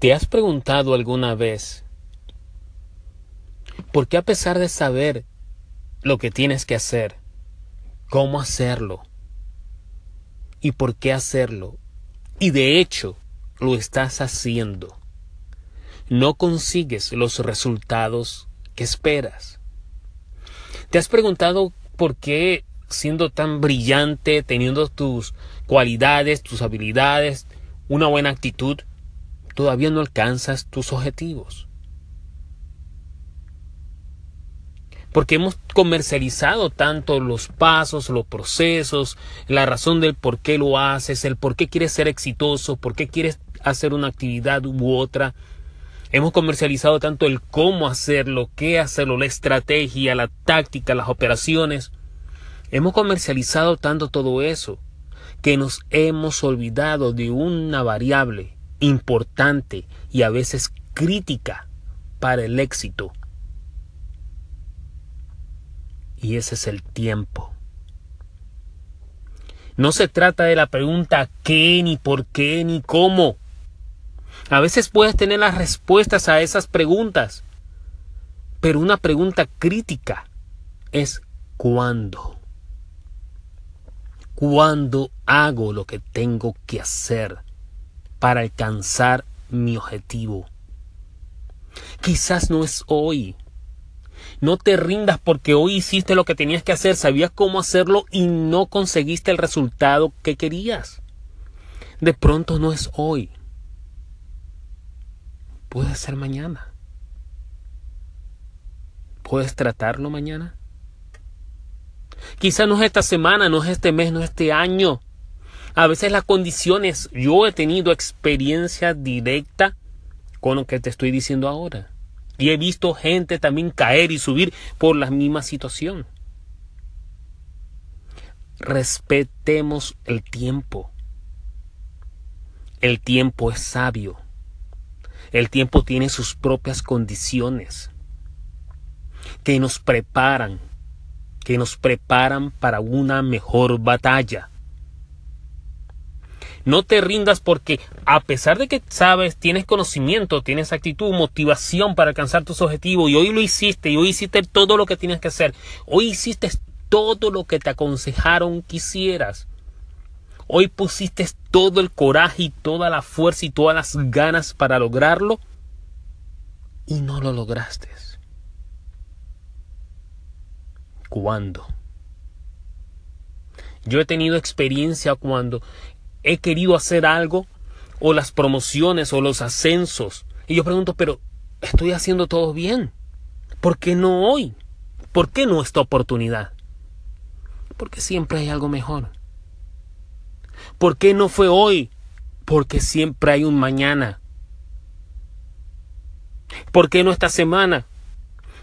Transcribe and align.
¿Te 0.00 0.14
has 0.14 0.24
preguntado 0.24 0.94
alguna 0.94 1.34
vez 1.34 1.84
por 3.92 4.08
qué 4.08 4.16
a 4.16 4.22
pesar 4.22 4.58
de 4.58 4.70
saber 4.70 5.26
lo 6.00 6.16
que 6.16 6.30
tienes 6.30 6.64
que 6.64 6.74
hacer, 6.74 7.16
cómo 8.08 8.40
hacerlo 8.40 9.02
y 10.62 10.72
por 10.72 10.94
qué 10.94 11.12
hacerlo, 11.12 11.76
y 12.38 12.50
de 12.50 12.80
hecho 12.80 13.18
lo 13.58 13.74
estás 13.74 14.22
haciendo, 14.22 14.96
no 16.08 16.32
consigues 16.32 17.12
los 17.12 17.38
resultados 17.40 18.48
que 18.74 18.84
esperas? 18.84 19.60
¿Te 20.88 20.96
has 20.96 21.08
preguntado 21.08 21.74
por 21.96 22.16
qué 22.16 22.64
siendo 22.88 23.28
tan 23.28 23.60
brillante, 23.60 24.42
teniendo 24.42 24.88
tus 24.88 25.34
cualidades, 25.66 26.42
tus 26.42 26.62
habilidades, 26.62 27.46
una 27.90 28.06
buena 28.06 28.30
actitud, 28.30 28.80
todavía 29.60 29.90
no 29.90 30.00
alcanzas 30.00 30.64
tus 30.64 30.90
objetivos. 30.90 31.68
Porque 35.12 35.34
hemos 35.34 35.58
comercializado 35.74 36.70
tanto 36.70 37.20
los 37.20 37.48
pasos, 37.48 38.08
los 38.08 38.24
procesos, 38.24 39.18
la 39.48 39.66
razón 39.66 40.00
del 40.00 40.14
por 40.14 40.38
qué 40.38 40.56
lo 40.56 40.78
haces, 40.78 41.26
el 41.26 41.36
por 41.36 41.56
qué 41.56 41.68
quieres 41.68 41.92
ser 41.92 42.08
exitoso, 42.08 42.76
por 42.76 42.94
qué 42.94 43.08
quieres 43.08 43.38
hacer 43.62 43.92
una 43.92 44.06
actividad 44.06 44.64
u 44.64 44.96
otra. 44.96 45.34
Hemos 46.10 46.32
comercializado 46.32 46.98
tanto 46.98 47.26
el 47.26 47.42
cómo 47.42 47.86
hacerlo, 47.86 48.48
qué 48.56 48.78
hacerlo, 48.78 49.18
la 49.18 49.26
estrategia, 49.26 50.14
la 50.14 50.28
táctica, 50.46 50.94
las 50.94 51.10
operaciones. 51.10 51.92
Hemos 52.70 52.94
comercializado 52.94 53.76
tanto 53.76 54.08
todo 54.08 54.40
eso 54.40 54.78
que 55.42 55.58
nos 55.58 55.80
hemos 55.90 56.42
olvidado 56.44 57.12
de 57.12 57.30
una 57.30 57.82
variable 57.82 58.56
importante 58.80 59.86
y 60.10 60.22
a 60.22 60.30
veces 60.30 60.72
crítica 60.94 61.68
para 62.18 62.44
el 62.44 62.58
éxito. 62.58 63.12
Y 66.16 66.36
ese 66.36 66.54
es 66.54 66.66
el 66.66 66.82
tiempo. 66.82 67.52
No 69.76 69.92
se 69.92 70.08
trata 70.08 70.44
de 70.44 70.56
la 70.56 70.66
pregunta 70.66 71.30
qué, 71.42 71.80
ni 71.82 71.96
por 71.96 72.26
qué, 72.26 72.64
ni 72.64 72.82
cómo. 72.82 73.36
A 74.50 74.60
veces 74.60 74.90
puedes 74.90 75.16
tener 75.16 75.38
las 75.38 75.56
respuestas 75.56 76.28
a 76.28 76.40
esas 76.42 76.66
preguntas, 76.66 77.44
pero 78.60 78.80
una 78.80 78.98
pregunta 78.98 79.46
crítica 79.58 80.26
es 80.92 81.22
¿cuándo? 81.56 82.40
cuándo 84.40 85.10
hago 85.26 85.74
lo 85.74 85.84
que 85.84 85.98
tengo 85.98 86.56
que 86.64 86.80
hacer 86.80 87.40
para 88.20 88.42
alcanzar 88.42 89.24
mi 89.48 89.76
objetivo. 89.76 90.46
Quizás 92.00 92.50
no 92.50 92.62
es 92.62 92.84
hoy. 92.86 93.34
No 94.40 94.56
te 94.56 94.76
rindas 94.76 95.18
porque 95.18 95.54
hoy 95.54 95.76
hiciste 95.76 96.14
lo 96.14 96.24
que 96.24 96.34
tenías 96.34 96.62
que 96.62 96.72
hacer, 96.72 96.94
sabías 96.94 97.30
cómo 97.30 97.58
hacerlo 97.58 98.04
y 98.10 98.26
no 98.26 98.66
conseguiste 98.66 99.30
el 99.30 99.38
resultado 99.38 100.12
que 100.22 100.36
querías. 100.36 101.02
De 102.00 102.14
pronto 102.14 102.58
no 102.58 102.72
es 102.72 102.90
hoy. 102.94 103.30
Puede 105.68 105.94
ser 105.94 106.16
mañana. 106.16 106.72
¿Puedes 109.22 109.54
tratarlo 109.54 110.10
mañana? 110.10 110.56
Quizá 112.38 112.66
no 112.66 112.76
es 112.76 112.82
esta 112.82 113.02
semana, 113.02 113.48
no 113.48 113.62
es 113.62 113.70
este 113.70 113.92
mes, 113.92 114.12
no 114.12 114.20
es 114.20 114.30
este 114.30 114.52
año. 114.52 115.00
A 115.74 115.86
veces 115.86 116.12
las 116.12 116.24
condiciones, 116.24 117.08
yo 117.12 117.46
he 117.46 117.52
tenido 117.52 117.92
experiencia 117.92 118.94
directa 118.94 119.76
con 120.40 120.56
lo 120.56 120.66
que 120.66 120.80
te 120.80 120.90
estoy 120.90 121.10
diciendo 121.10 121.48
ahora. 121.48 121.90
Y 122.38 122.50
he 122.50 122.56
visto 122.56 122.94
gente 122.94 123.38
también 123.38 123.70
caer 123.70 124.12
y 124.12 124.18
subir 124.18 124.52
por 124.78 124.96
la 124.96 125.10
misma 125.10 125.42
situación. 125.42 126.06
Respetemos 128.58 129.96
el 130.04 130.22
tiempo. 130.22 130.90
El 132.80 133.00
tiempo 133.00 133.50
es 133.50 133.60
sabio. 133.60 134.16
El 135.32 135.50
tiempo 135.50 135.84
tiene 135.84 136.08
sus 136.08 136.34
propias 136.34 136.82
condiciones 136.82 137.90
que 139.44 139.60
nos 139.60 139.78
preparan 139.78 140.58
que 141.44 141.58
nos 141.58 141.76
preparan 141.76 142.50
para 142.50 142.80
una 142.80 143.22
mejor 143.22 143.80
batalla. 143.80 144.49
No 146.64 146.82
te 146.82 147.00
rindas 147.00 147.40
porque 147.40 147.80
a 148.04 148.20
pesar 148.20 148.58
de 148.58 148.68
que 148.68 148.82
sabes, 148.88 149.36
tienes 149.36 149.64
conocimiento, 149.64 150.42
tienes 150.42 150.72
actitud, 150.72 151.12
motivación 151.12 151.94
para 151.94 152.10
alcanzar 152.10 152.44
tus 152.44 152.60
objetivos 152.60 153.10
y 153.10 153.14
hoy 153.14 153.32
lo 153.32 153.40
hiciste 153.40 153.90
y 153.90 153.96
hoy 153.96 154.10
hiciste 154.10 154.42
todo 154.42 154.76
lo 154.76 154.86
que 154.86 154.96
tienes 154.96 155.20
que 155.20 155.28
hacer. 155.28 155.54
Hoy 155.86 156.08
hiciste 156.08 156.50
todo 156.88 157.30
lo 157.30 157.44
que 157.44 157.58
te 157.58 157.70
aconsejaron 157.70 158.62
que 158.62 158.76
hicieras. 158.76 159.46
Hoy 160.46 160.68
pusiste 160.68 161.28
todo 161.50 161.80
el 161.80 161.90
coraje 161.90 162.44
y 162.44 162.50
toda 162.50 162.90
la 162.90 163.02
fuerza 163.02 163.46
y 163.46 163.50
todas 163.50 163.74
las 163.74 164.10
ganas 164.10 164.52
para 164.52 164.78
lograrlo 164.78 165.40
y 166.86 167.00
no 167.00 167.20
lo 167.20 167.32
lograste. 167.32 167.88
cuándo. 171.10 171.66
Yo 173.84 174.00
he 174.00 174.06
tenido 174.06 174.36
experiencia 174.36 175.14
cuando 175.16 175.60
he 176.22 176.38
querido 176.38 176.74
hacer 176.74 177.06
algo 177.06 177.46
o 178.00 178.12
las 178.12 178.32
promociones 178.32 179.12
o 179.12 179.20
los 179.20 179.42
ascensos. 179.42 180.24
Y 180.46 180.54
yo 180.54 180.64
pregunto, 180.64 180.94
pero 180.94 181.20
estoy 181.60 181.92
haciendo 181.92 182.26
todo 182.26 182.52
bien. 182.52 182.92
¿Por 183.60 183.78
qué 183.78 183.94
no 183.94 184.30
hoy? 184.30 184.54
¿Por 185.12 185.28
qué 185.28 185.46
no 185.46 185.62
esta 185.62 185.80
oportunidad? 185.80 186.52
Porque 187.76 188.00
siempre 188.00 188.38
hay 188.38 188.48
algo 188.48 188.68
mejor. 188.68 189.10
¿Por 190.78 190.96
qué 190.96 191.14
no 191.14 191.28
fue 191.28 191.48
hoy? 191.48 191.90
Porque 192.44 192.80
siempre 192.80 193.32
hay 193.32 193.44
un 193.44 193.58
mañana. 193.58 194.20
¿Por 196.72 196.88
qué 196.88 197.04
no 197.04 197.12
esta 197.12 197.28
semana? 197.28 197.86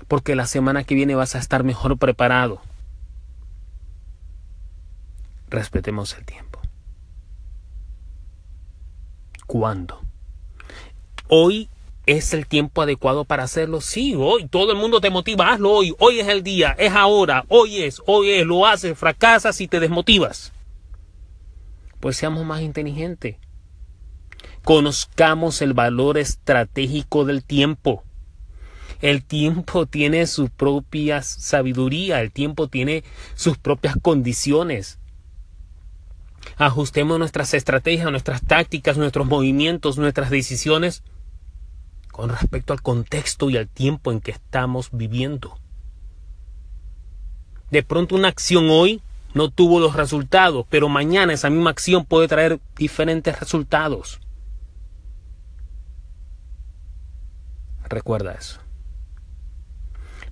porque 0.07 0.35
la 0.35 0.47
semana 0.47 0.83
que 0.83 0.95
viene 0.95 1.15
vas 1.15 1.35
a 1.35 1.39
estar 1.39 1.63
mejor 1.63 1.97
preparado. 1.97 2.61
Respetemos 5.49 6.17
el 6.17 6.25
tiempo. 6.25 6.61
Hoy 11.27 11.69
es 12.05 12.33
el 12.33 12.47
tiempo 12.47 12.81
adecuado 12.81 13.25
para 13.25 13.43
hacerlo. 13.43 13.81
Sí, 13.81 14.15
hoy 14.15 14.47
todo 14.47 14.71
el 14.71 14.77
mundo 14.77 15.01
te 15.01 15.09
motiva, 15.09 15.51
hazlo 15.51 15.71
hoy. 15.71 15.93
Hoy 15.99 16.19
es 16.19 16.27
el 16.27 16.41
día, 16.41 16.75
es 16.79 16.93
ahora, 16.93 17.45
hoy 17.49 17.83
es, 17.83 18.01
hoy 18.05 18.31
es, 18.31 18.45
lo 18.45 18.65
haces, 18.65 18.97
fracasas 18.97 19.59
y 19.61 19.67
te 19.67 19.79
desmotivas. 19.79 20.53
Pues 21.99 22.17
seamos 22.17 22.45
más 22.45 22.61
inteligentes. 22.61 23.35
Conozcamos 24.63 25.61
el 25.61 25.73
valor 25.73 26.17
estratégico 26.17 27.25
del 27.25 27.43
tiempo. 27.43 28.03
El 29.01 29.23
tiempo 29.23 29.85
tiene 29.85 30.25
su 30.27 30.49
propia 30.49 31.21
sabiduría, 31.21 32.21
el 32.21 32.31
tiempo 32.31 32.67
tiene 32.67 33.03
sus 33.35 33.57
propias 33.57 33.95
condiciones. 34.01 34.97
Ajustemos 36.55 37.19
nuestras 37.19 37.53
estrategias, 37.53 38.09
nuestras 38.09 38.41
tácticas, 38.41 38.97
nuestros 38.97 39.27
movimientos, 39.27 39.97
nuestras 39.97 40.29
decisiones 40.29 41.03
con 42.11 42.29
respecto 42.29 42.73
al 42.73 42.81
contexto 42.81 43.49
y 43.49 43.57
al 43.57 43.67
tiempo 43.67 44.11
en 44.11 44.21
que 44.21 44.31
estamos 44.31 44.89
viviendo. 44.91 45.59
De 47.69 47.83
pronto 47.83 48.15
una 48.15 48.29
acción 48.29 48.69
hoy 48.69 49.01
no 49.33 49.49
tuvo 49.49 49.79
los 49.79 49.95
resultados, 49.95 50.65
pero 50.69 50.89
mañana 50.89 51.33
esa 51.33 51.49
misma 51.49 51.69
acción 51.69 52.05
puede 52.05 52.27
traer 52.27 52.59
diferentes 52.75 53.39
resultados. 53.39 54.19
Recuerda 57.83 58.33
eso. 58.33 58.59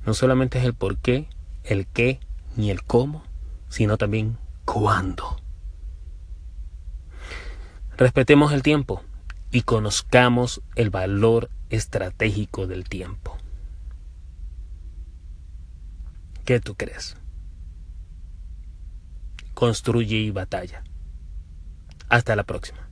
No 0.05 0.13
solamente 0.13 0.59
es 0.59 0.65
el 0.65 0.73
por 0.73 0.97
qué, 0.97 1.27
el 1.63 1.87
qué 1.87 2.19
ni 2.55 2.71
el 2.71 2.83
cómo, 2.83 3.23
sino 3.69 3.97
también 3.97 4.37
cuándo. 4.65 5.37
Respetemos 7.97 8.51
el 8.51 8.61
tiempo 8.61 9.01
y 9.51 9.61
conozcamos 9.61 10.61
el 10.75 10.89
valor 10.89 11.49
estratégico 11.69 12.67
del 12.67 12.89
tiempo. 12.89 13.37
¿Qué 16.43 16.59
tú 16.59 16.75
crees? 16.75 17.15
Construye 19.53 20.17
y 20.17 20.31
batalla. 20.31 20.83
Hasta 22.09 22.35
la 22.35 22.43
próxima. 22.43 22.84